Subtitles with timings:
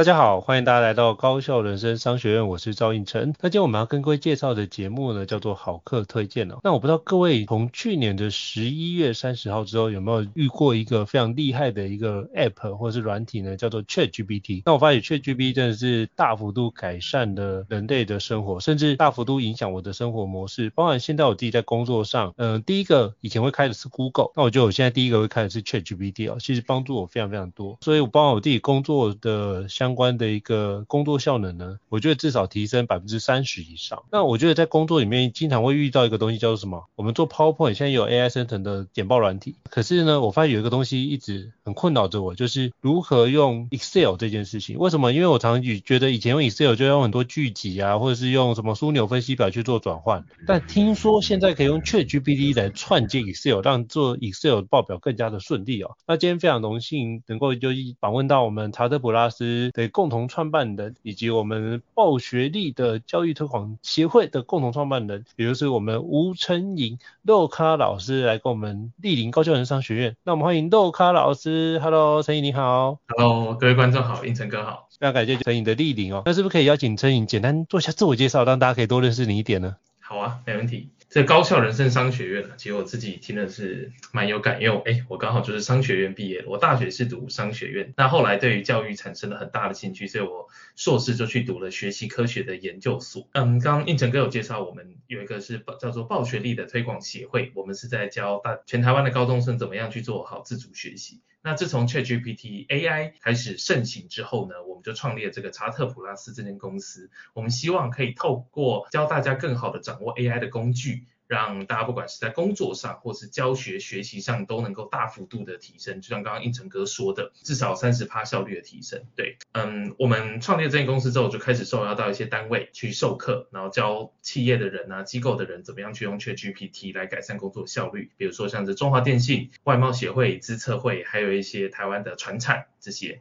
[0.00, 3.34] 大家好，欢迎大家来到高效人生商学院，我是赵胤丞。
[3.38, 6.56] 那今天我们要跟各位介绍的节目呢，叫做好课推荐哦。
[6.64, 13.58] 那我不知道各位从去年的十一月三十号之后，有没有遇过一个非常厉害的一个 App 或者是软体呢？
[13.58, 14.62] 叫做 ChatGPT。
[14.64, 20.70] 那我发现 ChatGPT 真的是大幅度改善了人类的生活，甚至大幅度影响我的生活模式。
[20.70, 27.76] 包含现在我自己在工作上，嗯、第一个以前会开的是 Google，那我觉得我现在第一个会开的是 ChatGPT 哦，其实帮助我非常非常多。
[27.82, 34.02] 所以我包含我自己工作的相关关的一个工作效能呢，我觉得至少提升百分之三十以上。
[34.10, 36.86] 那我觉得在工作里面经常会遇到一个东西叫做什么？
[36.96, 44.78] 我们做 PowerPoint 现在有 AI 生成的简报软体，可是呢，我发现有一个东西一直很困扰着我，就是如何用 Excel 这件事情。
[44.78, 45.12] 为什么？
[45.12, 55.90] 因为我常常觉得以前用 Excel 就要用很多巨集啊，或者是用什么枢纽分析表去做转换，但听说现在可以用 ChatGPT 来串接 Excel，让做 Excel 报表更加的顺利哦。
[56.06, 57.68] 那今天非常荣幸能够就
[58.00, 59.70] 访问到我们查特普拉斯。
[59.88, 70.16] 共同创办人以及我们报学历的教育推广协会的共同创办人，也就是我们吴成颖肉咖老师来跟我们莅临高教人商学院。
[70.24, 76.22] 那我们欢迎肉咖老师，Hello，承颖你好，Hello，各位观众好，应成哥好，非常感谢承颖的莅临哦。
[76.26, 79.76] 那是不是可以邀请承颖简单做一下自我介绍，让大家可以多认识你一点呢？
[80.00, 80.90] 好啊，没问题。
[81.10, 90.48] 这高校人生商学院呢，其实我自己听的是蛮有感，因为哎，我刚好就是商学院毕业，我大学是读商学院，那后来对于教育产生了很大的兴趣，所以我
[90.80, 93.28] 硕士就去读了学习科学的研究所。
[93.32, 101.20] 嗯，刚刚胤丞哥有介绍，我们有一个是叫做暴学力的推广协会，我们是在教大全台湾的高中生怎么样去做好自主学习。
[101.42, 107.10] 那自从 ChatGPT AI 开始盛行之后呢，我们就创立了这个查特普拉斯这间公司。
[107.34, 111.04] 我们希望可以透过教大家更好的掌握 AI 的工具。
[111.30, 116.00] 让大家不管是在工作上，或是教学学习上，都能够大幅度的提升。
[116.00, 119.04] 就像刚刚应成哥说的，至少三十趴效率的提升。
[119.14, 128.10] 对，嗯，我们创立这间公司之后，就开始受邀到一些单位去授课，然后教企业的人啊、机构的人怎么样去用 ChatGPT 来改善工作效率。
[128.16, 133.20] 比如说像是中华电信、外贸协会、资策会，还有一些台湾的船产这些。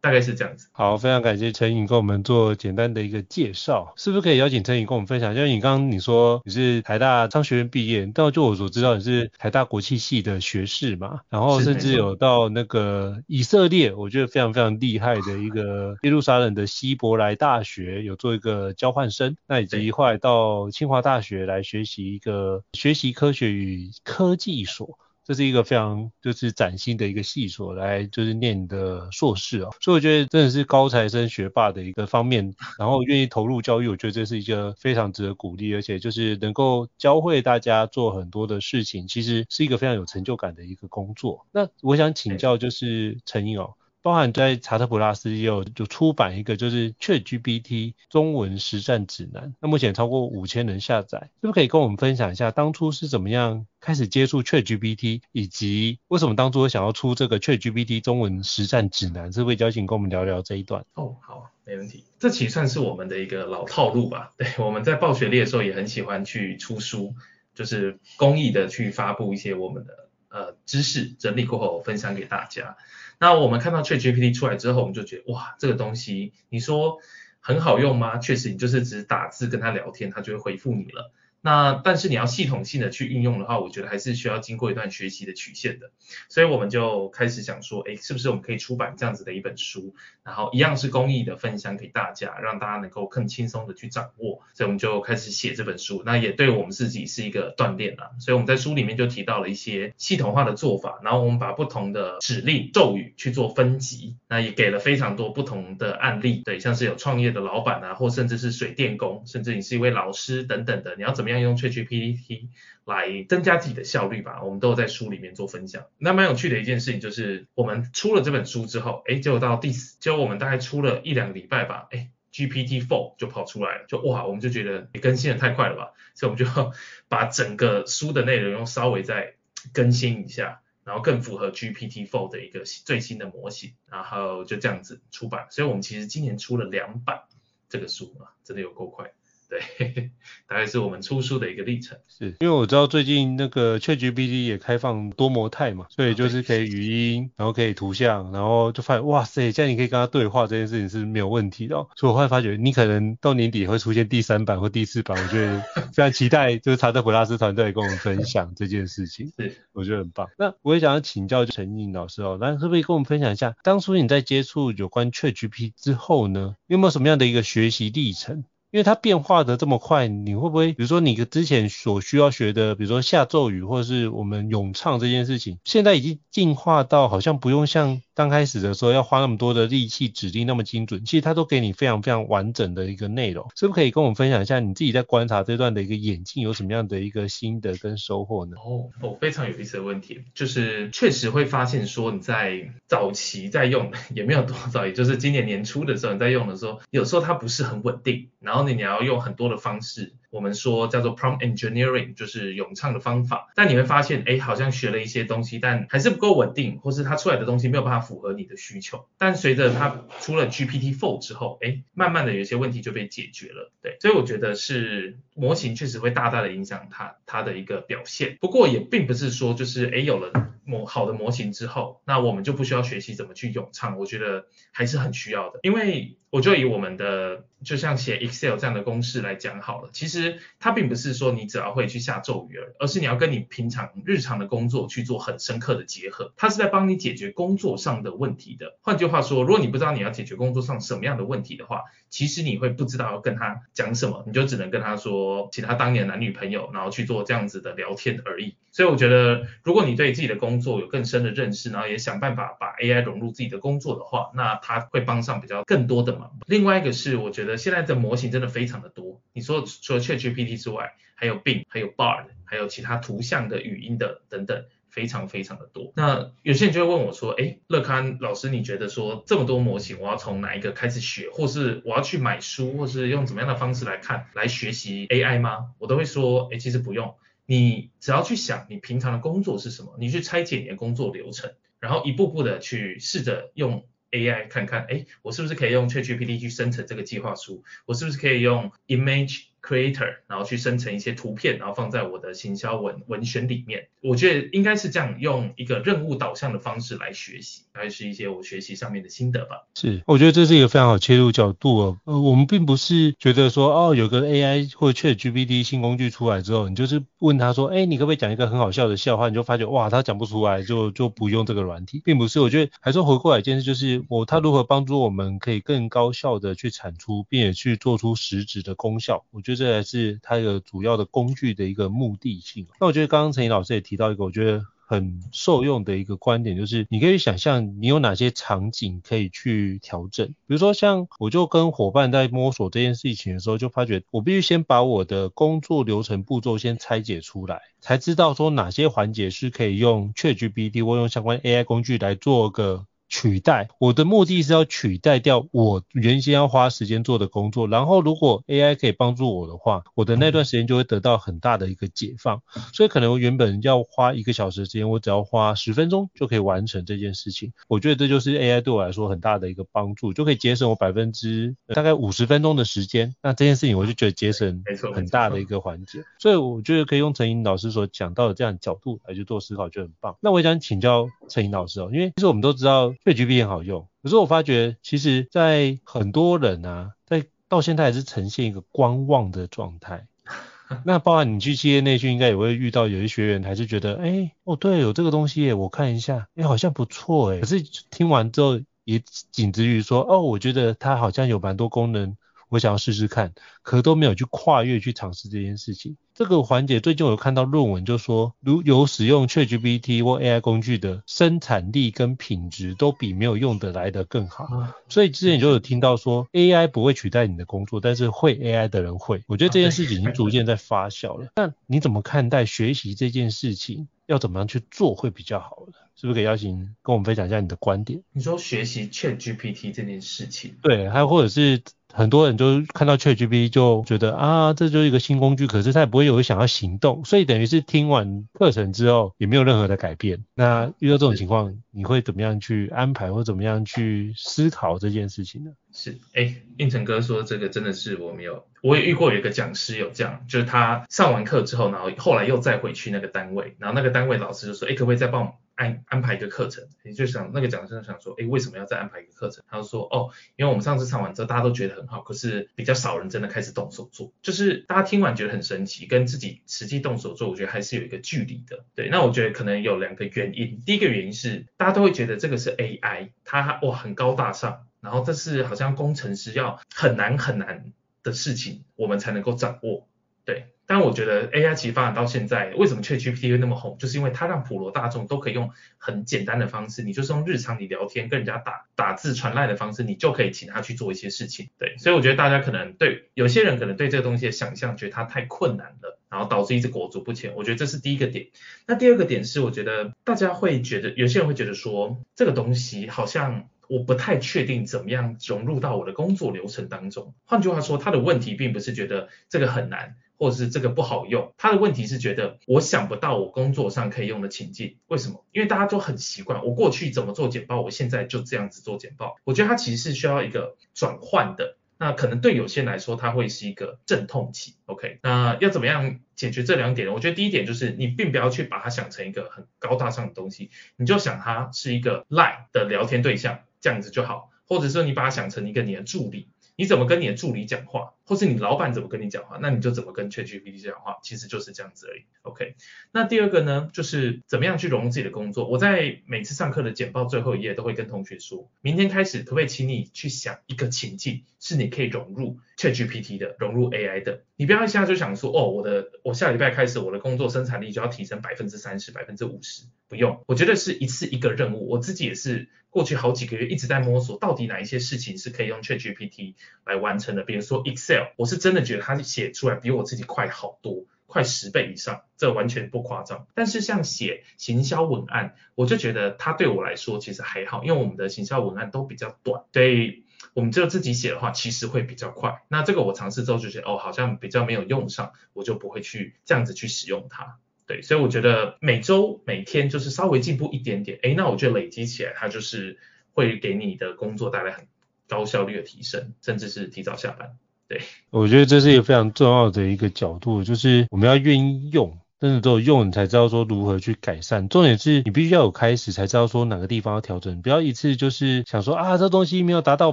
[0.00, 0.68] 大概是这样子。
[0.72, 5.34] 好，非常感谢陈颖跟我们做简单的一个介绍，是不是可以邀请陈颖跟我们分享？
[5.34, 24.98] 因为你刚刚你说你是台大商学院毕业，但就我所知道你是台大国际系的学士嘛，然后甚至有到那个以色列，我觉得非常非常厉害的一个 耶路撒冷的希伯来大学有做一个交换生，那以及后来到清华大学来学习一个学习科学与科技所。
[25.26, 41.44] 这是一个非常就是崭新的一个系所来就是念你的硕士哦，所以我觉得真的是高材生学霸的一个方面，然后愿意投入教育，我觉得这是一个非常值得鼓励，而且就是能够教会大家做很多的事情，其实是一个非常有成就感的一个工作。
[41.50, 43.74] 那我想请教就是陈颖哦。
[44.06, 59.32] 包含在查特普拉斯也有就出版一个就是 ChatGPT 中文实战指南，那目前超过五千人下载，是不是可以跟我们分享一下当初是怎么样开始接触 ChatGPT，以及为什么当初想要出这个 ChatGPT 中文实战指南？
[59.32, 60.84] 是不是邀请跟我们聊聊这一段？
[60.94, 62.04] 哦，好，没问题。
[62.20, 64.30] 这其实算是我们的一个老套路吧。
[64.38, 67.12] 对，我们在暴学力的时候也很喜欢去出书。
[67.56, 72.76] 就是公益的去发布一些我们的呃知识，整理过后分享给大家。
[73.18, 76.98] 那我们看到 ChatGPT 出来之后，我们就觉得哇，这个东西你说
[77.40, 78.18] 很好用吗？
[78.18, 81.12] 确实，你就是只打字跟他聊天，他就会回复你了。
[81.46, 85.92] 那但是你要系统性的去运用的话，我觉得还是需要经过一段学习的曲线的，
[86.28, 89.94] 所以我们就开始想说，哎，是不是我们可以出版这样子的一本书，
[90.24, 111.35] 然后一样是公益的分享给大家，让大家能够更轻松的去掌握，所以我们就开始写这本书，那也对我们自己是一个锻炼啦，所以我们在书里面就提到了一些系统化的做法，然后我们把不同的指令咒语去做分级，那也给了非常多不同的案例，对，像是有创业的老板啊，或甚至是水电工，甚至你是一位老师等等的，你要怎么样？
[111.42, 112.48] 用 ChatGPT
[112.84, 115.86] 来增加自己的效率吧，我们都有在书里面做分享。
[115.98, 126.72] 那蛮有趣的一件事情就是，我们出了这本书之后，哎，结果到第四，结果我们大概出了一两个礼拜吧，哎，GPT-4 就跑出来了，就哇，我们就觉得你更新的太快了吧，所以我们就
[127.08, 129.34] 把整个书的内容用稍微再
[129.72, 135.48] 更新一下，然后更符合 GPT-4 的一个最新的模型，然后就这样子出版。
[135.50, 137.22] 所以我们其实今年出了两版
[137.68, 139.12] 这个书啊，真的有够快。
[139.48, 140.10] 对，
[140.48, 141.98] 大概是我们出书的一个历程。
[142.08, 151.76] 是因为我知道最近那个 ChatGPT 也开放多模态嘛，所以就是可以语音，然后可以图像，然后就发现哇塞，现在你可以跟他对话这件事情是没有问题的。
[151.94, 155.60] 所以我后来发觉，你可能到年底会出现第三版或第四版，我觉得
[155.94, 159.32] 非常期待，就是查德普拉斯团队跟我们分享这件事情。
[159.36, 160.28] 是，我觉得很棒。
[160.38, 168.44] 那我也想要请教陈颖老师哦，那可不可以跟我们分享一下，当初你在接触有关 ChatGPT 之后呢，有没有什么样的一个学习历程？
[168.70, 188.56] 因为它变化的这么快，你会不会，比如说你之前所需要学的，比如说下咒语或者是我们咏唱这件事情，现在已经进化到好像不用像刚开始的时候要花那么多的力气指令那么精准，其实它都给你非常非常完整的一个内容，是不是可以跟我们分享一下你自己在观察这段的一个演进有什么样的一个心得跟收获呢？
[188.58, 198.65] 哦哦，非常有意思的问题，就是确实会发现说你在早期在用 也没有多早，也就是今年年初的时候你在用的时候，有时候它不是很稳定，然后。
[198.74, 203.50] 你要用很多的方式，我们说叫做 prompt engineering，就是咏唱的方法。
[203.54, 209.06] 但你会发现，哎，好像学了一些东西，但还是不够稳定，或是它出来的东西没有办法符合你的需求。
[209.16, 213.72] 但随着它出了 GPT-4 之后，哎，慢慢的有些问题就被解决了。
[213.82, 218.36] 对，所以我觉得是模型确实会大大的影响它它的一个表现。
[218.38, 223.98] 不过也并不是说就是哎有了模好的模型之后，那我们就不需要学习怎么去咏唱。
[223.98, 227.46] 我觉得还是很需要的，因为我就以我们的。
[227.64, 230.25] 就像写 Excel 这样的公式来讲好了，其实
[230.58, 238.78] 它并不是说你只要会去下咒语而，而是你要跟你平常日常的工作去做很深刻的结合，它是在帮你解决工作上的问题的。
[238.82, 248.56] 换句话说，如果你不知道你要解决工作上什么样的问题的话，其实你会不知道要跟他讲什么，你就只能跟他说，其他当年男女朋友，然后去做这样子的聊天而已。
[248.72, 256.30] 所以我觉得，如果你对自己的工作有更深的认识，然后也想办法把 AI 融入自己的工作的话，那它会帮上比较更多的忙。
[256.46, 259.20] 另外一个是，我觉得现在的模型真的非常的多。
[259.32, 264.64] 你说除了 ChatGPT 之外，还有 Bing，还有 Bar，还有其他图像的、语音的等等。
[264.88, 275.74] 非常非常的多，那有些人就会问我说，哎，乐康老师，你觉得说这么多模型，我要从哪一个开始学，或是我要去买书，或是用怎么样的方式来看，来学习 AI 吗？
[275.76, 277.14] 我都会说，哎，其实不用，
[277.44, 293.88] 你只要去想你平常的工作是什么，你去拆解你的工作流程，然后一步步的去试着用 AI 看看，哎，我是不是可以用 ChatGPT 去生成这个计划书，我是不是可以用 Image Creator，然后去生成一些图片，然后放在我的行销文文选里面。
[294.00, 299.66] 我觉得应该是这样，用一个任务导向的方式来学习，还是一些我学习上面的心得吧。
[299.74, 301.98] 是，我觉得这是一个非常好切入角度哦。
[302.04, 309.28] 呃，我们并不是觉得说，哦，有个 AI 或者 ChatGPT 新工具出来之后，你就是问他说，哎，你可不可以讲一个很好笑的笑话？
[309.28, 312.38] 你就发觉，哇，他讲不出来，就就不用这个软体，并不是。
[312.38, 319.24] 我觉得还是回过来一件事，就是我他如何帮助我们可以更高效的去产出，并且去做出实质的功效。
[319.32, 322.66] 我觉得这才是它一个主要的工具的一个目的性。
[322.80, 330.28] 那我觉得刚刚陈怡老师也提到一个，我觉得很受用的一个观点，就是你可以想象你有哪些场景可以去调整。
[330.28, 357.52] 比如说像我就跟伙伴在摸索这件事情的时候，就发觉我必须先把我的工作流程步骤先拆解出来，才知道说哪些环节是可以用 ChatGPT 或用相关 AI 工具来做个取代，我的目的是要取代掉我原先要花时间做的工作，然后如果 AI 可以帮助我的话，我的那段时间就会得到很大的一个解放，所以可能我原本要花一个小时的时间，我只要花十分钟就可以完成这件事情。
[357.68, 363.14] 我觉得这就是 AI 对我来说很大的一个帮助，就可以节省我百分之大概五十分钟的时间。
[363.22, 364.62] 那这件事情我就觉得节省
[364.94, 370.16] 很大的一个环节，所以我觉得可以用陈颖老师所讲到的这样的角度来去做思考，就很棒。
[370.20, 380.08] 那我想请教陈颖老师哦，因为其实我们都知道 ChatGPT 很好用，可是我发觉其实在很多人啊，在到现在还是呈现一个观望的状态。
[380.84, 387.38] 那包含你去企业内训，应该也会遇到有些学员还是觉得，哎、欸，哦对，有这个东西耶，我看一下，哎、欸，好像不错哎。
[387.38, 392.16] 可是听完之后也仅止于说，哦，我觉得它好像有蛮多功能。
[392.48, 395.96] 我想要试试看，可都没有去跨越去尝试这件事情。
[396.14, 404.48] 这个环节最近我有看到论文，就说如有使用 ChatGPT 或 AI 工具的生产力跟品质都比没有用的来得更好。
[404.88, 409.22] 所以之前就有听到说 AI 不会取代你的工作，但是会 AI 的人会。
[409.26, 411.28] 我觉得这件事情已经逐渐在发酵了。
[411.36, 413.88] 那你怎么看待学习这件事情？
[414.06, 415.72] 要怎么样去做会比较好呢？
[415.96, 418.00] 是不是可以邀请跟我们分享一下你的观点？
[418.12, 421.60] 你说学习 ChatGPT 这件事情，对，还有或者是。
[421.92, 430.24] 很多人就看到 ChatGPT 就觉得啊，这就是一个新工具，可是他也不会有想要行动，所以等于是听完课程之后也没有任何的改变。
[430.34, 435.52] 那遇到这种情况，你会怎么样去安排，或怎么样去思考这件事情呢？
[435.72, 445.34] 是，哎，应成哥说这个真的是我没有，我也遇过有一个讲师有这样，就是他上完课之后，然后后来又再回去那个单位，然后那个单位老师就说，哎，可不可以再帮我？
[445.56, 449.42] 安安排一个课程，也就想那个讲师想说，诶，为什么要再安排一个课程？
[449.48, 458.64] 他就说，哦，因为我们上次上完之后，大家都觉得很好，可是比较少人真的开始动手做，就是大家听完觉得很神奇，跟自己实际动手做，我觉得还是有一个距离的。
[458.74, 467.72] 对，那我觉得可能有两个原因，第一个原因是大家都会觉得这个是 AI，它哇很高大上，然后这是好像工程师要很难很难
[468.02, 469.88] 的事情，我们才能够掌握。
[470.24, 470.52] 对。
[470.66, 481.50] 但我觉得 AI 其实发展到现在，为什么 ChatGPT 会那么红，就是因为它让普罗大众都可以用很简单的方式，你就是用日常你聊天跟人家打打字传赖的方式，你就可以请他去做一些事情。
[481.58, 487.34] 对，所以我觉得大家可能对有些人可能对这个东西的想象，觉得它太困难了，然后导致一直裹足不前。
[487.36, 488.26] 我觉得这是第一个点。
[488.66, 497.14] 那第二个点是，我觉得大家会觉得有些人会觉得说，这个东西好像我不太确定怎么样融入到我的工作流程当中。
[497.24, 499.96] 换句话说，他的问题并不是觉得这个很难。
[500.18, 505.26] 或者是这个不好用，他的问题是觉得我想不到我工作上可以用的情境，为什么？
[505.30, 509.16] 因为大家都很习惯，我过去怎么做简报，我现在就这样子做简报。
[509.24, 514.54] 我觉得它其实是需要一个转换的，那可能对有些人来说，它会是一个阵痛期。
[514.64, 516.94] OK，那要怎么样解决这两点呢？
[516.94, 526.28] 我觉得第一点就是你并不要去把它想成一个很高大上的东西，你就想它是一个 LINE 的聊天对象，这样子就好，或者说你把它想成一个你的助理。
[526.54, 532.04] 你怎么跟你的助理讲话，或是你老板怎么跟你讲话，那你就怎么跟 ChatGPT 讲话，其实就是这样子而已。
[532.22, 532.54] OK，
[532.92, 535.48] 那第二个呢，就是怎么样去融入自己的工作。
[535.48, 544.22] 我在每次上课的简报最后一页都会跟同学说，明天开始可不可以请你去想一个情境，是你可以融入 ChatGPT 的，融入 AI 的。
[544.36, 550.22] 你不要一下就想说，哦，我的我下礼拜开始我的工作生产力就要提升百分之三十、百分之五十，不用。
[550.26, 552.48] 我觉得是一次一个任务，我自己也是。
[552.68, 556.34] 过去好几个月一直在摸索，到底哪一些事情是可以用 ChatGPT
[556.66, 557.22] 来完成的。
[557.22, 563.26] 比如说 Excel，我是真的觉得它写出来比我自己快好多，快十倍以上，这完全不夸张。
[563.34, 572.42] 但是像写行销文案，我就觉得它对我来说其实还好，因为我们的行销文案都比较短，所以我们就自己写的话，其实会比较快。
[572.48, 577.38] 那这个我尝试之后就觉得，哦，好像比较没有用上，我就不会去这样子去使用它。
[577.66, 582.78] 对，所以我觉得每周每天就是稍微进步一点点，诶，那我觉得累积起来，它就是
[583.12, 584.68] 会给你的工作带来很
[585.08, 587.36] 高效率的提升，甚至是提早下班。
[587.68, 587.80] 对，
[588.10, 591.98] 我觉得这是一个非常重要的一个角度，就是我们要愿意用。
[592.18, 594.48] 真的只有用，你才知道说如何去改善。
[594.48, 597.42] 重点是你必须要有开始，才知道说哪个地方要调整。
[597.42, 599.92] 不要一次就是想说啊，这东西没有达到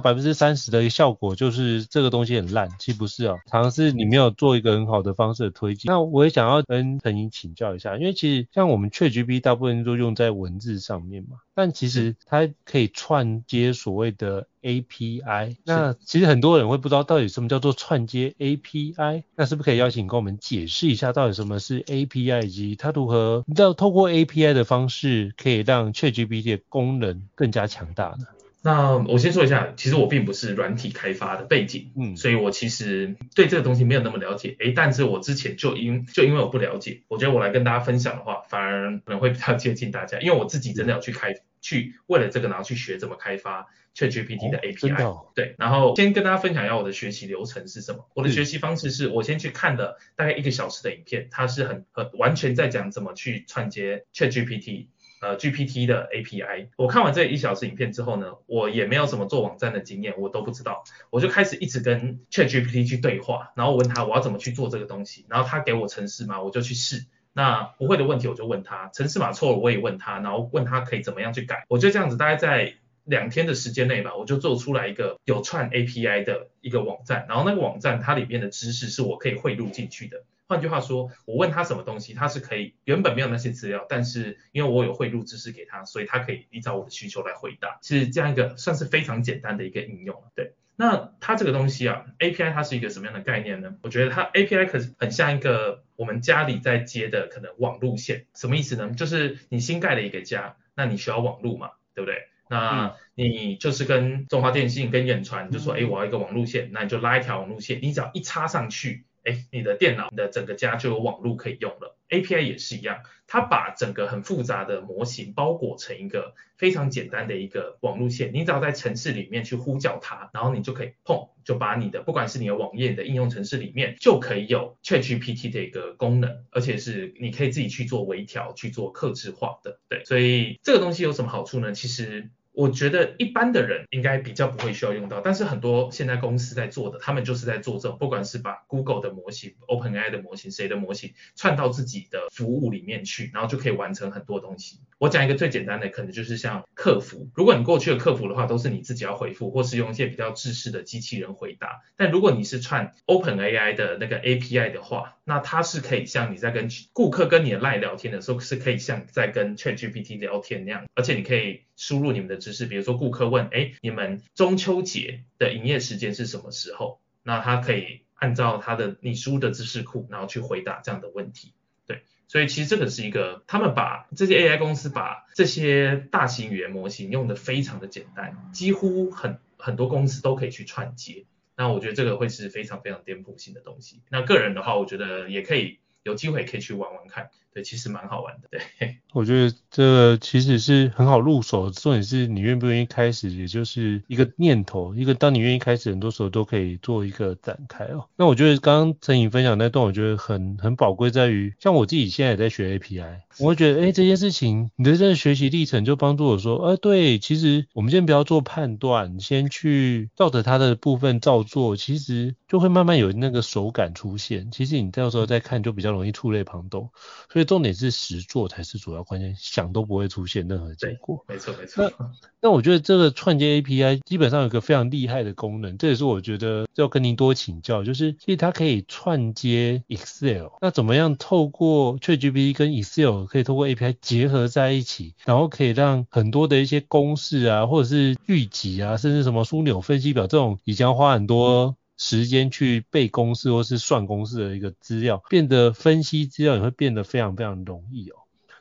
[0.00, 2.70] 百分之三十的效果，就是这个东西很烂。
[2.78, 5.82] 其实不是哦，常常是你没有做一个很好的方式的推进。
[5.86, 11.36] 那我也想要跟陈沂请教一下，因为其实像我们 ChatGPT 大部分都用在文字上面嘛。
[11.54, 28.26] 但其实它可以串接所谓的 API，那其实很多人会不知道到底什么叫做串接 API，那是不是可以邀请跟我们解释一下到底什么是 API，以及它如何你知道透过 API 的方式可以让 ChatGPT 的功能更加强大呢？
[28.66, 43.66] 那我先说一下，其实我并不是软体开发的背景，嗯，所以我其实对这个东西没有那么了解，诶，但是我之前就因就因为我不了解，我觉得我来跟大家分享的话，反而可能会比较接近大家，因为我自己真的要去开去为了这个然后去学怎么开发
[43.96, 45.32] ChatGPT 的 API。
[45.34, 48.06] 对，然后先跟大家分享一下我的学习流程是什么。
[48.14, 54.88] 我的学习方式是我先去看了大概一个小时的影片，它是很很完全在讲怎么去串接 ChatGPT。
[55.20, 72.74] 呃，GPT 的 API，我看完这一小时影片之后呢，我也没有什么做网站的经验，我都不知道，我就开始一直跟 ChatGPT 去对话，然后问他我要怎么去做这个东西，然后他给我程式嘛，我就去试，那不会的问题我就问他，程式码错了我也问他，然后问他可以怎么样去改，我就这样子大概在
[73.04, 80.22] 两天的时间内吧，我就做出来一个有串 API 的一个网站，然后那个网站它里面的知识是我可以汇入进去的。
[80.46, 90.22] 换句话说，我问他什么东西，他是可以原本没有那些资料，但是因为我有汇入知识给他，所以他可以依照我的需求来回答，是这样一个算是非常简单的一个应用。
[90.36, 93.76] 对，那它这个东西啊，API 它是一个什么样的概念呢？
[93.82, 98.90] 我觉得它 API 可是很像一个我们家里在接的可能网路线，什么意思呢？
[98.90, 102.28] 就是你新盖了一个家，那你需要网路嘛，对不对？
[102.48, 109.04] 那你就是跟中华电信、跟远传，就说，哎，我要一个网路线，那你就拉一条网路线，你只要一插上去。
[109.24, 111.93] 哎，你的电脑，你的整个家就有网路可以用了。
[112.10, 118.32] API 也是一样，它把整个很复杂的模型包裹成一个非常简单的一个网路线。
[118.32, 129.80] 你只要在城市里面去呼叫它，然后你就可以碰，就把你的不管是你的网页的应用程式里面就可以有 ChatGPT 的一个功能，而且是你可以自己去做微调、去做客制化的。
[129.88, 131.72] 对，所以这个东西有什么好处呢？
[131.72, 132.30] 其实。
[132.54, 144.78] 我觉得一般的人应该比较不会需要用到，但是很多现在公司在做的，他们就是在做这种，不管是把 Google 的模型、OpenAI 的模型、谁的模型串到自己的服务里面去，然后就可以完成很多东西。
[144.98, 151.82] 我讲一个最简单的，可能就是像客服，如果你过去的客服的话，都是你自己要回复，或是用一些比较制式的机器人回答。
[151.96, 167.00] 但如果你是串 OpenAI 的那个 API 的话，那它是可以像你在跟顾客跟你的 LINE 聊天的时候，是可以像在跟 ChatGPT 聊天那样，而且你可以输入你们的知识，比如说顾客问，哎，你们中秋节的营业时间是什么时候？
[167.22, 171.52] 那他可以按照他的你输入的知识库，然后去回答这样的问题。
[171.86, 181.24] 对，所以其实这个是一个，他们把这些 AI 公司把这些大型语言模型用得非常的简单，几乎很很多公司都可以去串接。
[181.56, 184.02] 那我觉得这个会是非常非常颠覆性的东西。
[184.10, 188.48] 那个人的话，我觉得也可以有机会可以去玩玩看，对，其实蛮好玩的。
[188.50, 198.08] 对， 我觉得这其实是很好入手，重点是你愿不愿意开始，也就是一个念头，一个当你愿意开始，很多时候都可以做一个展开哦。
[198.16, 203.20] 那我觉得刚刚陈颖分享那段，我觉得很很宝贵，在于像我自己现在也在学 API。
[203.38, 214.52] 我会觉得，哎，这件事情，你的这个学习历程就帮助我说，呃，对，其实我们先不要做判断，先去照着它的部分照做，其实就会慢慢有那个手感出现。
[214.52, 216.90] 其实你到时候再看，就比较容易触类旁通。
[217.32, 221.24] 所以重点是实做才是主要关键，想都不会出现任何结果。
[221.28, 221.84] 没错没错。
[221.84, 222.06] 那
[222.42, 230.48] 那我觉得这个串接 API 基本上有一个非常厉害的功能，这也是我觉得要跟您多请教，就是其实它可以串接 Excel。
[230.60, 248.16] 那怎么样透过 ChatGPT 跟 Excel 可以通过 API 结合在一起，然后可以让很多的一些公式啊，或者是预集啊，甚至什么枢纽分析表这种以前要花很多时间去背公式或是算公式的一个资料，变得分析资料也会变得非常非常容易哦。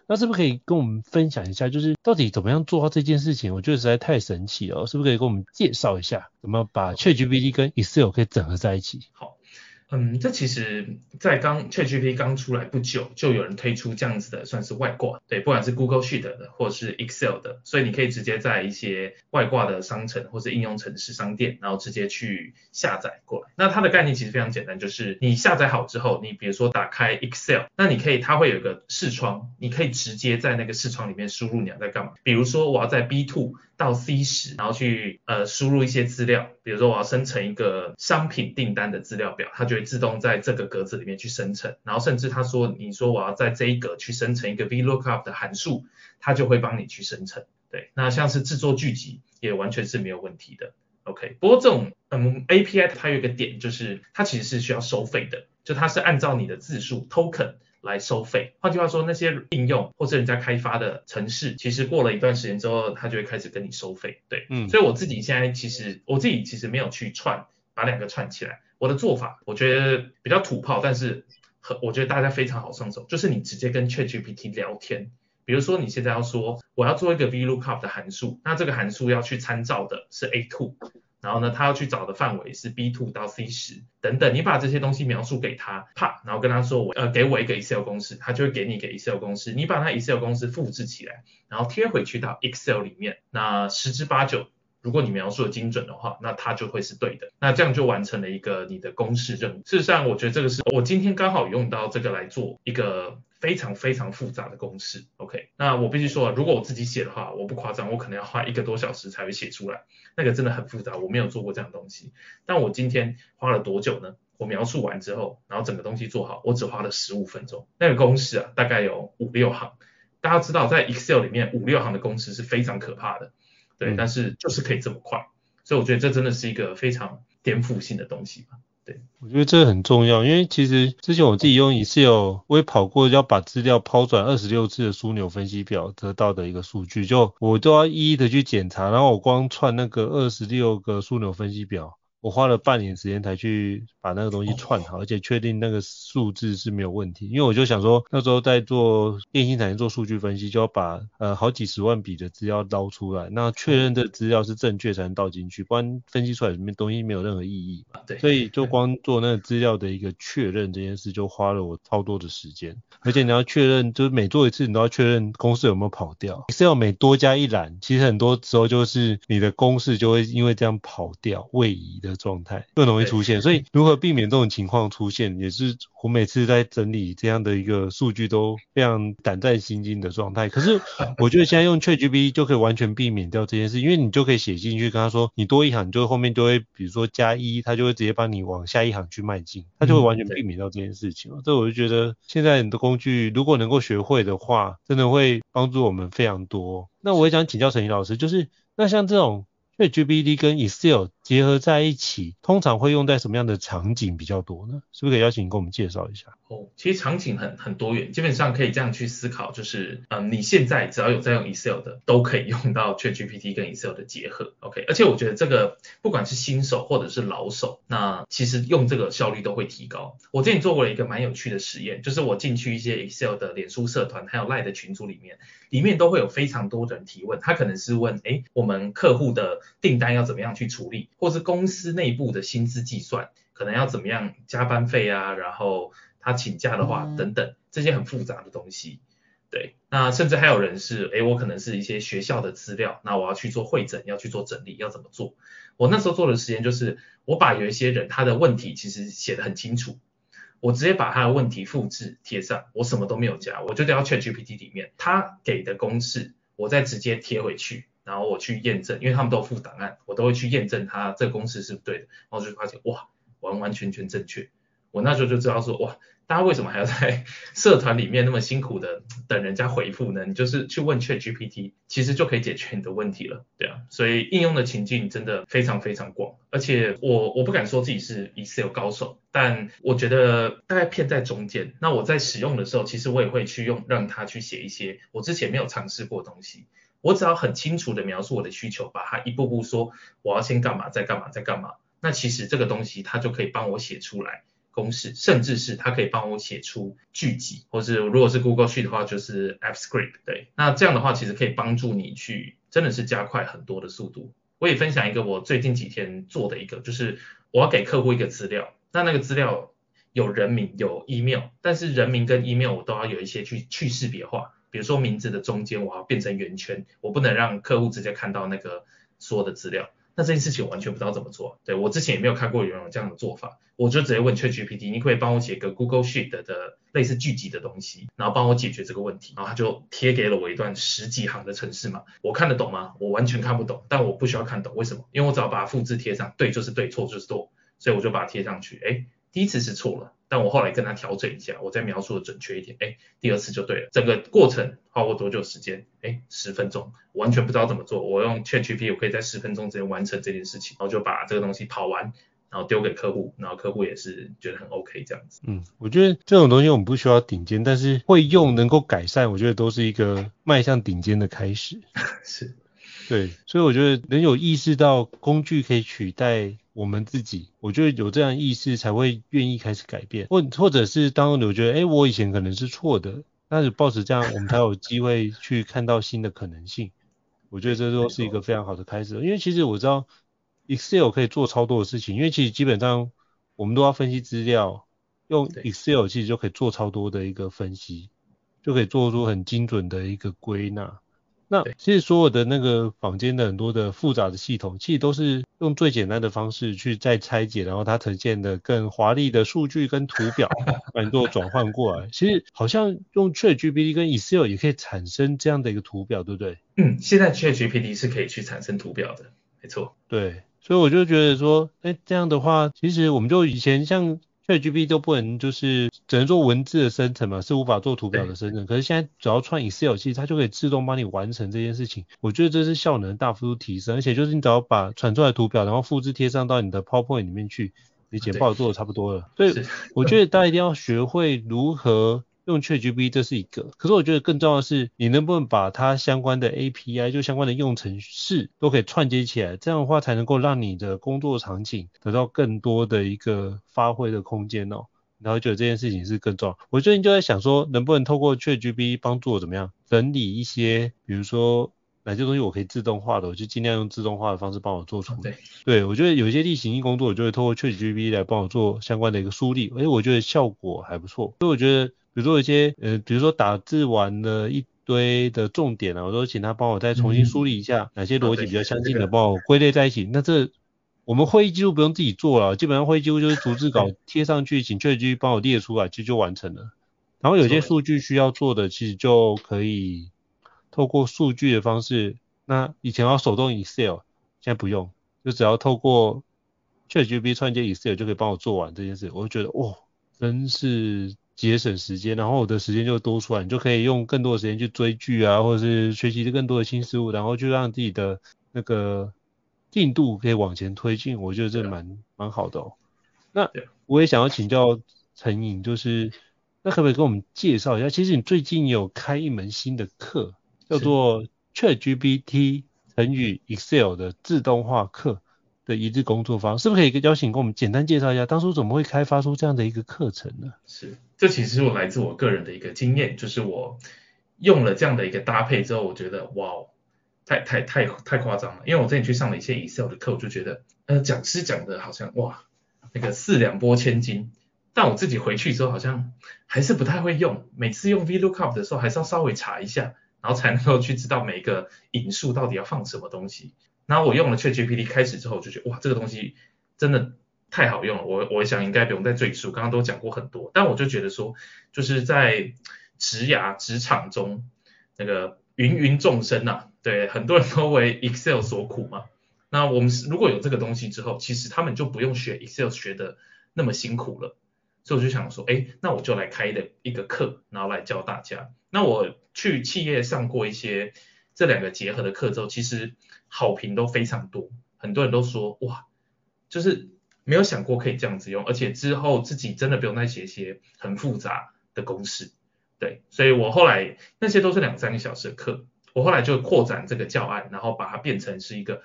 [0.05, 3.53] 那是不是可以跟我们分享一下，就是到底怎么样做到这件事情？
[3.55, 8.99] 我觉得实在太神奇了，是不是可以跟我们介绍一下，怎么把 ChatGPT 跟 Excel 可以整合在一起？
[9.13, 9.37] 好。
[9.91, 23.49] 嗯，这其实，在刚 ChatGPT 刚出来不久，就有人推出这样子的，算是外挂，对，不管是 Google Sheet 的，或是 Excel 的，所以你可以直接在一些外挂的商城或是应用程式商店，然后直接去下载过来。
[23.55, 32.13] 那它的概念其实非常简单，就是你下载好之后，你比如说打开 Excel，那你可以，它会有一个视窗，你可以直接在那个视窗里面输入你要在干嘛。
[32.23, 45.85] 比如说我要在 B2 到 C 十，然后去呃输入一些资料，比如说我要生成一个商品订单的资料表，它就会自动在这个格子里面去生成，然后甚至他说，你说我要在这一格去生成一个 VLOOKUP 的函数，
[46.19, 47.43] 它就会帮你去生成。
[47.69, 50.73] 对，那像是制作剧集也完全是没有问题的。
[51.05, 58.55] OK，不过这种嗯 API 它有一个点，就是它其实是需要收费的，就它是按照你的字数 token 来收费。
[58.59, 64.21] 换句话说，那些应用或者人家开发的城市，其实过了一段时间之后，它就会开始跟你收费。
[64.29, 68.61] 对，嗯，所以我自己现在其实我自己其实没有去串，把两个串起来。
[68.79, 71.25] 我的做法，我觉得比较土炮，但是
[71.59, 75.11] 很，我觉得大家非常好上手，就是你直接跟 ChatGPT 聊天。
[75.45, 80.75] 比如说你现在要说我要做一个 VLOOKUP 的函数，那这个函数要去参照的是 A2，
[81.23, 94.47] 然后呢，他要去找的范围是 B2 到 C 十等等，你把这些东西描述给他，啪，然后跟他说我呃给我一个 Excel 公式，他就会给你一个 Excel 公式，你把他 Excel 公式复制起来，然后贴回去到 Excel 里面，那十之八九，
[94.81, 99.61] 如果你描述的精准的话，那它就会是对的，那这样就完成了一个你的公式任务。
[99.65, 103.21] 事实上，我觉得这个是我今天刚好用到这个来做一个。
[103.43, 109.83] 非常非常复杂的公式，OK，那我必须说，如果我自己写的话，我不夸张，我可能要花一个多小时才会写出来，
[110.15, 112.13] 那个真的很复杂，我没有做过这样的东西。
[112.45, 114.15] 但我今天花了多久呢？
[114.37, 117.67] 我描述完之后，然后整个东西做好，我只花了十五分钟。
[117.77, 119.73] 那个公式啊，大概有五六行。
[120.21, 123.33] 大家知道，在 Excel 里面五六行的公式是非常可怕的，
[123.77, 125.27] 对，嗯、但是就是可以这么快，
[125.65, 128.57] 所以我觉得这真的是一个非常颠覆性的东西吧。
[128.85, 141.97] 对，我觉得这个很重要，因为其实之前我自己用 Excel，我也跑过要把资料抛转二十六次的枢纽分析表得到的一个数据，就我都要一一的去检查，然后我光串那个二十六个枢纽分析表。
[142.23, 147.27] 我花了半年时间才去把那个东西串好，而且确定那个数字是没有问题。
[147.27, 157.99] 因为我就想说，那时候在做电信产业做数据分析，就要把呃好几十万笔的资料捞出来，那确认这资料是正确才能倒进去，不然分析出来里面东西没有任何意义嘛。
[158.07, 158.17] 对。
[158.19, 162.73] 所以就光做那个资料的一个确认这件事，就花了我超多的时间。
[163.01, 166.45] 而且你要确认，就是每做一次你都要确认公式有没有跑掉。
[166.47, 172.12] Excel 每多加一栏，其实很多时候就是你的公式就会因为这样跑掉、位移的。
[172.15, 180.49] 状态更容易出现，所以如何避免这种情况出现，也是我每次在整理这样的一个数据都非常胆战心惊的状态。
[180.49, 180.79] 可是
[181.19, 191.31] 我觉得现在用 ChatGPT 就可以完全避免掉这件事，因为你就可以写进去跟他说，你多一行，你就后面就会比如说加一，他就会直接帮你往下一行去迈进，他就会完全避免掉这件事情。
[191.33, 196.89] 嗯、这我就觉得现在你的工具如果能够学会的话，真的会帮助我们非常多。
[197.01, 199.45] 那我也想请教陈怡老师，就是那像这种。
[199.75, 204.83] ChatGPT 跟 Excel 结合在一起，通常会用在什么样的场景比较多呢？
[204.91, 206.27] 是不是可以邀请你跟我们介绍一下？
[206.49, 214.53] 哦，其实场景很很多元，基本上可以这样去思考，就是嗯，你现在只要有在用 Excel 的，都可以用到 ChatGPT 跟 Excel 的结合。
[214.59, 220.17] OK，而且我觉得这个不管是新手或者是老手，那其实用这个效率都会提高。
[220.31, 225.37] 我之前做过了一个蛮有趣的实验，就是我进去一些 Excel 的脸书社团，还有 Line 的群组里面，
[225.69, 238.99] 里面都会有非常多人提问，他可能是问，哎，我们客户的订单要怎么样去处理，或是公司内部的薪资计算，可能要怎么样加班费啊，然后他请假的话等等，这些很复杂的东西。
[239.49, 245.37] 对，那甚至还有人是，诶，我可能是一些学校的资料，那我要去做会诊，要去做整理，要怎么做？
[245.77, 249.97] 我那时候做的实验就是，我把有一些人他的问题其实写得很清楚，
[250.59, 257.85] 我直接把他的问题复制贴上，我什么都没有加，我就掉到 ChatGPT 里面，他给的公式，我再直接贴回去。
[258.03, 263.07] 然后我去验证，因为他们都有附档案，我都会去验证他这个公式是不对的，然后就发现哇，
[263.39, 264.49] 完完全全正确。
[264.91, 270.23] 我那时候就知道说哇，大家为什么还要在社团里面那么辛苦的等人家回复呢？
[270.25, 273.81] 你就是去问 ChatGPT，其实就可以解决你的问题了，对啊。
[273.89, 281.73] 所以应用的情境真的非常非常广，而且我我不敢说自己是 Excel 高手，但我觉得大概偏在中间。
[281.81, 286.67] 那我在使用的时候，其实我也会去用让他去写一些我之前没有尝试过的东西。
[287.03, 291.73] 我只要很清楚的描述我的需求，把它一步步说，我要先干嘛，再干嘛，再干嘛。
[291.99, 300.13] 那其实这个东西它就可以帮我写出来公式，甚至是它可以帮我写出巨集，或是如果是 Google Sheet 的话，就是 F Script。
[300.25, 304.31] 对，那这样的话其实可以帮助你去真的是加快很多的速度。
[304.59, 307.19] 我也分享一个我最近几天做的一个，就是
[307.51, 309.71] 我要给客户一个资料，那那个资料
[310.13, 314.53] 有人名有 email，但是人名跟 email 我都要有一些去去识别化。
[314.73, 318.85] 比如说名字的中间我要变成圆圈，我不能让客户直接看到那个
[319.19, 319.91] 所有的资料。
[320.15, 321.59] 那这件事情我完全不知道怎么做。
[321.63, 329.35] 对，我之前也没有看过有人有这样的做法，我就直接问 ChatGPT，你可以帮我写个 Google Sheet 的类似聚集的东西，然后帮我解决这个问题。
[329.37, 332.95] 然后他就贴给了我一段十几行的程式码，我看得懂吗？
[332.99, 335.05] 我完全看不懂，但我不需要看懂，为什么？
[335.11, 338.81] 因为我只要把它复制贴上，对就是对，错就是错，所以我就把它贴上去。
[338.83, 339.05] 哎。
[339.33, 343.89] 第一次是错了，但我后来跟他调整一下，我再描述的准确一点，哎，第二次就对了。
[343.91, 345.85] 整个过程花我多久时间？
[346.01, 348.01] 哎，十分钟，完全不知道怎么做。
[348.01, 352.13] 我用 ChatGPT，我可以在十分钟之内完成这件事情，然后就把这个东西跑完，
[352.49, 355.41] 然后丢给客户，然后客户也是觉得很 OK 这样子。
[355.45, 361.79] 嗯，我觉得这种东西我们不需要顶尖，但是会用能够改善，我觉得都是一个迈向顶尖的开始。
[362.25, 362.55] 是，
[363.09, 366.57] 对，所以我觉得能有意识到工具可以取代。
[366.73, 376.89] 我们自己，我觉得有这样意识才会愿意开始改变，或或者是当我觉得，哎，我以前可能是错的，但是保持这样，我们才有机会去看到新的可能性。
[377.51, 380.07] 我觉得这都是一个非常好的开始，因为其实我知道
[380.65, 383.11] Excel 可以做超多的事情，因为其实基本上
[383.55, 384.87] 我们都要分析资料，
[385.27, 388.09] 用 Excel 其实就可以做超多的一个分析，
[388.63, 390.99] 就可以做出很精准的一个归纳。
[391.47, 400.49] 那其实所有的那个坊间的很多的复杂的系统，其实都是用最简单的方式去再拆解，然后它呈现的更华丽的数据跟图表，
[400.93, 402.07] 来做转换过来。
[402.11, 406.57] 其实好像用 ChatGPT 跟 Excel 也可以产生这样的一个图表，对不对？
[406.77, 409.25] 嗯，现在 ChatGPT 是可以去产生图表的，
[409.61, 409.95] 没错。
[410.07, 414.19] 对，所以我就觉得说，哎，这样的话，其实我们就以前像。
[414.47, 418.65] ChatGPT 都不能就是只能做文字的生成嘛，是无法做图表的生成。
[418.65, 422.05] 可是现在只要串 Excel，其实它就可以自动帮你完成这件事情。
[422.19, 427.73] 我觉得这是效能大幅度提升，而且就是你只要把传出来的图表，然后复制贴上到你的 PowerPoint 里面去，
[428.09, 429.29] 你简报做的差不多了。
[429.37, 429.53] 所以
[429.95, 432.23] 我觉得大家一定要学会如何。
[432.45, 444.85] 用 ChatGPT 这是一个，可是我觉得更重要的是，你能不能把它相关的 API 就相关的用程式都可以串接起来，这样的话才能够让你的工作场景得到更多的一个发挥的空间哦。
[445.19, 446.57] 然后觉得这件事情是更重要。
[446.69, 451.71] 我最近就在想说，能不能透过 ChatGPT 帮助我怎么样整理一些，比如说
[452.03, 455.19] 哪些东西我可以自动化的，我就尽量用自动化的方式帮我做出来。
[455.21, 455.35] 对，
[455.65, 461.33] 对我觉得有一些例行性工作，我就会透过 ChatGPT 来帮我做相关的一个梳理，哎，我觉得效果还不错。
[461.39, 461.91] 所以我觉得。
[462.15, 470.07] 比如说有一些呃，比如说打字完了一堆的重点啊，我都请他帮我再重新梳理一下，哪些逻辑比较相近的，帮我归类在一起。
[470.13, 470.51] 那这
[471.05, 476.69] 我们会议记录不用自己做了，基本上会议记录就是逐字稿贴上去，请 ChatGPT 帮我列出来，其实就完成了。
[477.19, 480.11] 然后有些数据需要做的，其实就可以
[480.73, 482.17] 透过数据的方式。
[482.43, 483.99] 那以前要手动 Excel，
[484.41, 484.91] 现在不用，
[485.23, 486.23] 就只要透过
[486.89, 489.09] ChatGPT 串接 Excel 就可以帮我做完这件事。
[489.13, 489.73] 我就觉得哇，
[490.19, 491.15] 真是。
[491.35, 499.11] 节省时间，然后我的时间就多出来，你就可以用更多的时间去追剧啊，或者是学习更多的新事物，然后就让自己的那个
[499.71, 501.19] 进度可以往前推进。
[501.19, 502.73] 我觉得这蛮蛮好的哦。
[503.31, 503.49] 那
[503.87, 504.79] 我也想要请教
[505.15, 506.13] 陈颖，就是
[506.61, 507.89] 那可不可以跟我们介绍一下？
[507.89, 510.35] 其实你最近有开一门新的课，
[510.69, 512.63] 叫做 ChatGPT
[512.95, 515.21] 乘以 Excel 的自动化课
[515.65, 520.53] 的一日工作坊，是不是可以邀请跟我们简单介绍一下，当初怎么会开发出这样的一个课程呢？
[520.65, 523.77] 是，这其实是我来自我个人的一个经验，就是我
[524.39, 526.51] 用了这样的一个搭配之后，我觉得哇，
[527.25, 528.63] 太太太太夸张了。
[528.65, 532.43] 因为我之前去上了一些 Excel 的课，我就觉得呃讲师讲的好像哇
[532.91, 534.31] 那个四两拨千斤，
[534.73, 536.11] 但我自己回去之后好像
[536.45, 543.53] 还是不太会用，每次用 VLOOKUP 的时候还是要稍微查一下，然后才能够去知道每个引数到底要放什么东西。
[543.85, 546.35] 然后我用了 ChatGPT 开始之后，就觉得哇，这个东西
[546.77, 547.11] 真的
[547.51, 548.05] 太好用了。
[548.05, 550.49] 我我想应该不用再赘述，刚刚都讲过很多。
[550.53, 551.35] 但我就觉得说，
[551.73, 552.53] 就是在
[552.97, 554.49] 职涯职场中，
[554.95, 559.03] 那个芸芸众生啊，对，很多人都为 Excel 所苦嘛。
[559.49, 563.17] 那我们如果有这个东西之后，其实他们就不用学 Excel 学的
[563.51, 564.37] 那么辛苦了。
[564.83, 568.51] 所以我就想说，哎，那我就来开的一个课，然后来教大家。
[568.69, 570.93] 那我去企业上过一些
[571.35, 572.95] 这两个结合的课之后，其实。
[573.35, 575.87] 好评都非常多，很多人都说哇，
[576.49, 576.91] 就是
[577.23, 582.31] 没有想过可以这样子用，而且之后自己真的不用再写一些很复杂的公式，
[582.77, 588.83] 对，所以我后来那些都是两三个小时的课，我后来就扩展这个教案，然后把它变成是一个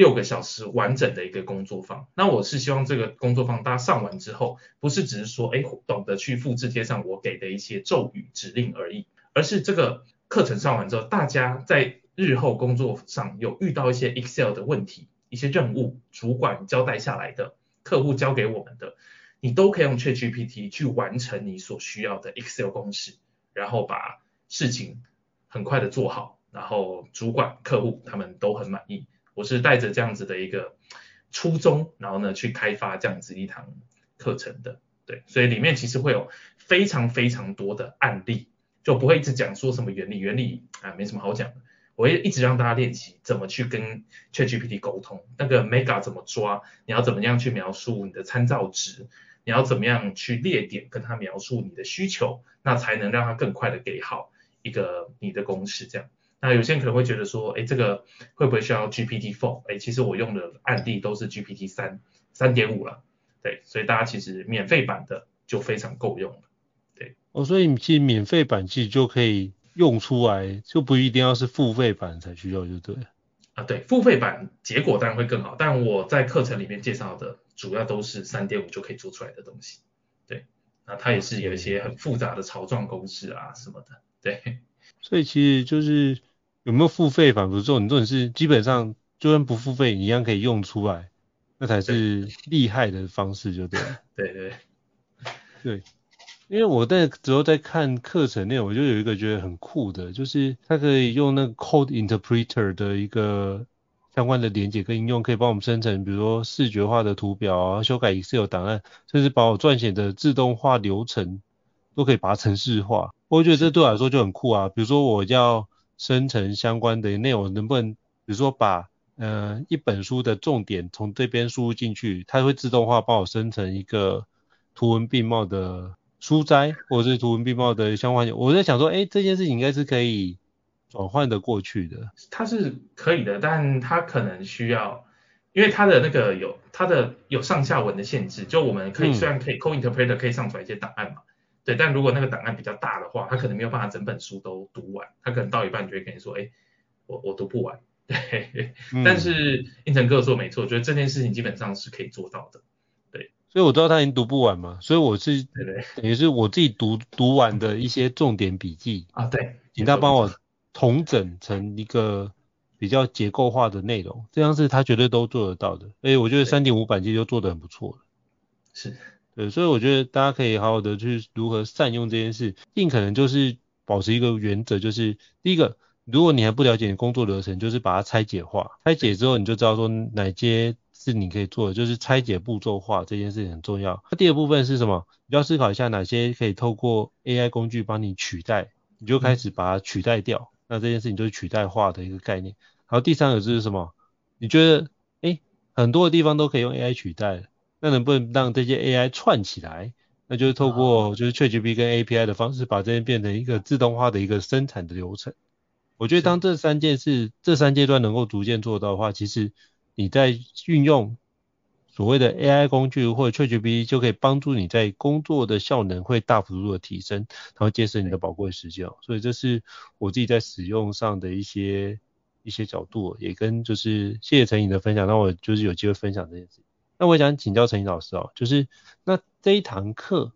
[0.00, 2.08] 六个小时完整的一个工作坊。
[2.14, 18.96] 那我是希望这个工作坊大家上完之后，不是只是说哎懂得去复制贴上我给的一些咒语指令而已，而是这个课程上完之后，大家在日后工作上有遇到一些 Excel 的问题，一些任务，主管交代下来的，客户交给我们的，
[19.40, 23.16] 你都可以用 ChatGPT 去完成你所需要的 Excel 公式，
[23.52, 25.02] 然后把事情
[25.46, 29.04] 很快的做好，然后主管、客户他们都很满意。
[29.40, 30.76] 我是带着这样子的一个
[31.32, 33.72] 初衷，然后呢去开发这样子一堂
[34.18, 38.48] 课程的，对，所以里面其实会有非常非常多的案例，
[38.84, 41.56] 就不会一直讲说什么原理，原理啊没什么好讲的。
[41.96, 49.08] 我会一直让大家练习怎么去跟 ChatGPT 沟通，那个 Mega 怎么抓，你要怎么样去描述你的参照值，
[49.44, 56.10] 你要怎么样去列点跟他描述你的需求，那才能让他更快的给好一个你的公式这样。
[56.40, 59.62] 那有些人可能会觉得说，哎，这个会不会需要 GPT-4？
[59.68, 62.00] 哎，其实我用的案例都是 GPT 三、
[62.32, 63.02] 三点五了，
[63.42, 66.42] 对，所以大家其实免费版的就非常够用了，
[66.94, 67.14] 对。
[67.32, 69.52] 哦，所以你其实免费版其实就可以。
[69.74, 72.96] 用出来就不一定要是付费版才需要，就对。
[73.54, 79.78] 啊，对，付费版结果当然会更好，但我在课程里面介绍的主要都是三点五就可以做出来的东西。
[80.26, 80.44] 对，
[80.86, 84.02] 那它也是有一些很复杂的草状公式啊什么的。
[84.20, 84.58] 对，
[85.00, 86.18] 所以其实就是
[86.62, 91.08] 有没有付费反不是重点，重点是基本上就算不付费，你一样可以用出来，
[91.58, 93.98] 那才是厉害的方式，就对了。
[94.14, 94.52] 对对
[95.62, 95.82] 对，
[96.48, 103.66] 因为我在之后在看课程内，我就有一个觉得很酷的，就是它可以用那个 Code Interpreter 的一个
[104.14, 111.40] 相关的连接跟应用，可以帮我们生成，比如说视觉化的图表啊，修改 Excel 档案，甚至把我撰写的自动化流程
[111.94, 113.14] 都可以把它程式化。
[113.28, 114.68] 我觉得这对我来说就很酷啊。
[114.68, 115.68] 比如说我要
[116.00, 117.98] 生成相关的内容，能不能比
[118.32, 124.26] 如说把呃，一本书的重点从这边输入进去，它会自动化帮我生成一个
[124.74, 128.30] 图文并茂的书摘，或者是图文并茂的相关。
[128.30, 130.38] 我在想说，哎，这件事情应该是可以
[130.88, 132.10] 转换的过去的。
[132.30, 135.04] 它是可以的，但它可能需要，
[135.52, 138.44] 因为它的那个有它的有上下文的限制。
[138.44, 141.20] 就我们可以、嗯、虽然可以 Code Interpreter 可以上传一些档案嘛，
[141.70, 146.50] 对，但如果那个档案比较大的话，他可能没有办法整本书都读完，他可能到一半就会跟你说，哎，
[147.06, 147.78] 我我读不完。
[148.10, 152.60] 对，但是应成哥说没错，我觉得这件事情基本上是可以做到的。
[153.12, 155.46] 对，所以我知道他已经读不完嘛，所以我是
[155.94, 160.28] 等于是我自己读读完的一些重点笔记啊，对，请他帮我
[160.72, 162.32] 统整成一个
[162.78, 165.88] 比较结构化的内容，这样是他绝对都做得到的。
[166.02, 167.98] 哎，我觉得三点五版其实就做得很不错了。
[168.72, 168.96] 是，
[169.40, 175.78] 对，所以我觉得大家可以好好的去如何善用这件事，尽可能就是保持一个原则，就是第一个。
[176.04, 178.72] 如果你还不了解你工作流程，就是把它拆解化。
[178.84, 184.02] 拆解之后，你就知道说哪些是你可以做的，就是拆解步骤化这件事情很重要。
[184.10, 185.06] 那第二部分是什么？
[185.26, 190.50] 你要思考一下哪些可以透过 AI 工具帮你取代，你就开始把它取代掉。
[190.68, 192.56] 那这件事情就是取代化的一个概念。
[192.88, 193.94] 然后第三个就是什么？
[194.36, 194.90] 你觉得，
[195.22, 195.40] 诶，
[195.72, 197.44] 很多的地方都可以用 AI 取代，
[197.80, 199.92] 那能不能让这些 AI 串起来？
[200.26, 205.34] 那就是透过就是 ChatGPT 跟 API 的方式，把这些变成一个自动化的一个生产的流程。
[205.96, 209.52] 我觉得当这三件事、这三阶段能够逐渐做到的话，其实
[209.96, 211.16] 你在运用
[211.88, 218.88] 所谓的 AI 工具或者 ChatGPT 就可以帮助你在工作的效能会大幅度的提升，然后节省你的宝贵时间。
[219.02, 219.62] 所以这是
[219.98, 221.98] 我自己在使用上的一些
[222.44, 226.62] 一些角度，也跟就是谢谢陈颖的分享，让我就是有机会分享这件事。
[227.00, 228.68] 那我想请教陈怡老师哦，就是
[229.02, 230.32] 那这一堂课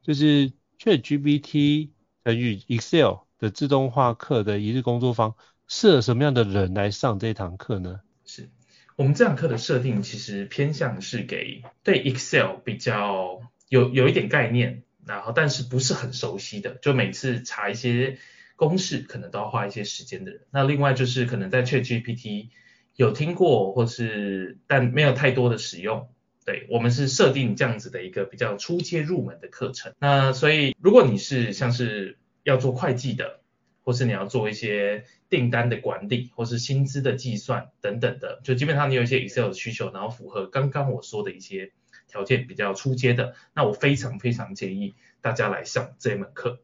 [0.00, 1.90] 就是 ChatGPT
[2.24, 3.24] 乘以 Excel。
[3.36, 5.34] 的自动化课的一日工作坊，
[5.66, 8.00] 适合什么样的人来上这堂课呢？
[8.24, 8.48] 是
[8.96, 18.16] 我们这堂课的设定其实偏向是给对 Excel 比较有有一点概念，然后但是不是很熟悉的，就每次查一些
[18.56, 20.40] 公式可能都要花一些时间的人。
[20.50, 22.48] 那另外就是可能在 ChatGPT
[22.96, 26.08] 有听过或是但没有太多的使用，
[26.44, 29.92] 对，我们是设定这样子的一个比较初阶入门的课程。
[29.98, 33.40] 那所以如果你是像是要做会计的，
[33.82, 41.72] 或是你要做一些订单的管理，或是薪资的计算等等的，就基本上你有一些 Excel 的需求，然后符合刚刚我说的一些
[42.08, 46.60] 条件比较初阶的，那我非常非常建议大家来上这门课。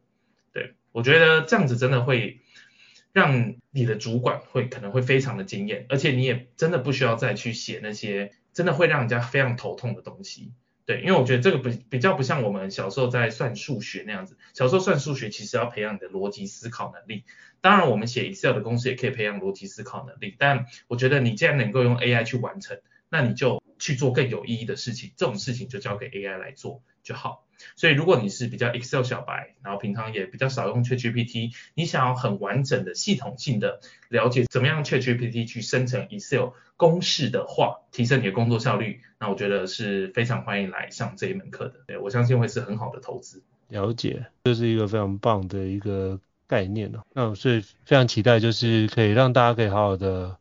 [0.52, 2.40] 对，我觉得这样子真的会
[3.12, 10.52] 让你的主管会可能会非常的惊艳，而且你也真的不需要再去写那些真的会让人家非常头痛的东西。
[10.86, 17.24] 对，因为我觉得这个比比较不像我们小时候在算数学那样子，小时候算数学其实要培养你的逻辑思考能力。
[17.60, 27.46] 当然，我们写 Excel 的公式也可以培养逻辑思考能力，但我觉得你既然能够用 AI 去完成，那你就去做更有意义的事情，这种事情就交给 AI 来做就好。
[27.76, 41.74] 所以如果你是比较 Excel 小白，然后平常也比较少用 ChatGPT，你想要很完整的系统性的了解怎么样 ChatGPT 去生成 Excel 公式的话，提升你的工作效率，那我觉得是非常欢迎来上这一门课的。
[41.86, 43.42] 对，我相信会是很好的投资。
[43.68, 47.02] 了解，这是一个非常棒的一个概念哦。
[47.12, 50.38] 那所以非常期待，就是可以让大家可以好好的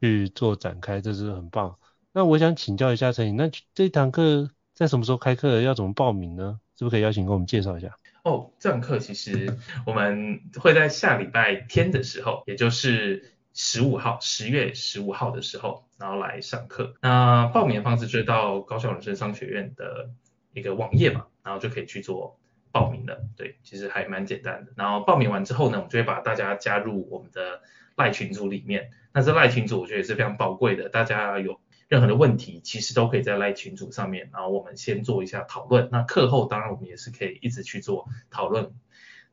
[0.00, 1.76] 去做展开，这是很棒。
[2.12, 5.60] 那我想请教一下陈颖，那这堂课在什么时候开课？
[5.60, 6.58] 要怎么报名呢？
[6.78, 7.96] 是不是可以邀请跟我们介绍一下？
[8.24, 16.94] 哦，这堂课其实我们会在下礼拜天的时候，也就是十五号，十月十五号的时候，然后来上课。
[17.02, 20.10] 那报名的方式就是到高校人生商学院的
[20.52, 22.38] 一个网页嘛，然后就可以去做
[22.70, 23.24] 报名了。
[23.36, 24.72] 对，其实还蛮简单的。
[24.76, 27.60] 然后报名完之后呢，我们就会把大家加入我们的
[27.96, 28.90] 赖群组里面。
[29.12, 31.60] 那这赖群组我觉得也是非常宝贵的，大家有。
[31.92, 35.90] 任何的问题其实都可以在 LINE 群组上面，然后我们先做一下讨论。
[35.92, 38.72] 那课后当然我们也是可以一直去做讨论，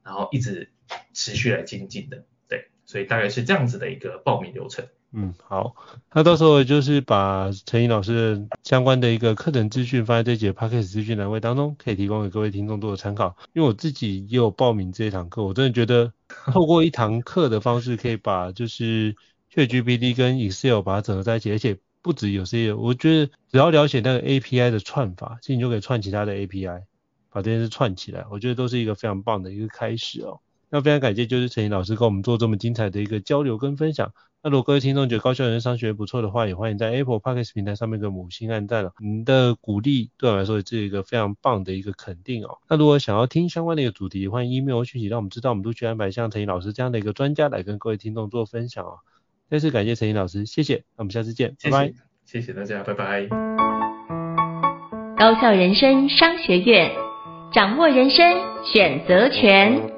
[0.03, 0.69] 然后一直
[1.13, 2.25] 持续来精进的。
[2.49, 4.85] 对，所以大概是这样子的一个报名流程。
[5.13, 5.73] 嗯，好，
[6.13, 13.37] 那到时候就是把陈怡老师相关的一个课程资讯放在这节 Podcast 资讯栏位当中，可以提供给各位听众做参考。
[13.53, 16.11] 因为我自己也有报名这一堂课，我真的觉得
[16.51, 19.15] 透过一堂课的方式，可以把就是
[19.53, 26.83] ChatGPT 跟 Excel 把它整合在一起，而且不止有这些，我觉得只要了解那个 API 的串法，其实你就可以串其他的 API，
[27.29, 30.39] 把这件事串起来，我觉得都是一个非常棒的一个开始哦。
[30.69, 34.13] 那非常感谢就是陈沂老师跟我们做这么精彩的一个交流跟分享。
[34.41, 38.93] 那如果各位听众觉得高效人商学不错的话，也欢迎在 Apple Podcast 平台上面给五星按赞了。
[38.99, 42.59] 您的鼓励对我来说也是一个非常棒的一个肯定哦。
[42.69, 48.99] 那如果想要听相关的一个主题，欢迎 email 讯息让我们知道，我们都去安排像陈沂老师这样的一个专家来跟各位听众做分享哦。
[49.49, 50.83] 再次感谢陈怡老师，谢谢。
[50.95, 51.93] 那我们下次见，谢谢拜拜。
[52.25, 53.27] 谢谢大家，拜拜。
[55.17, 56.91] 高校人生商学院，
[57.51, 58.25] 掌握人生
[58.63, 59.89] 选择权。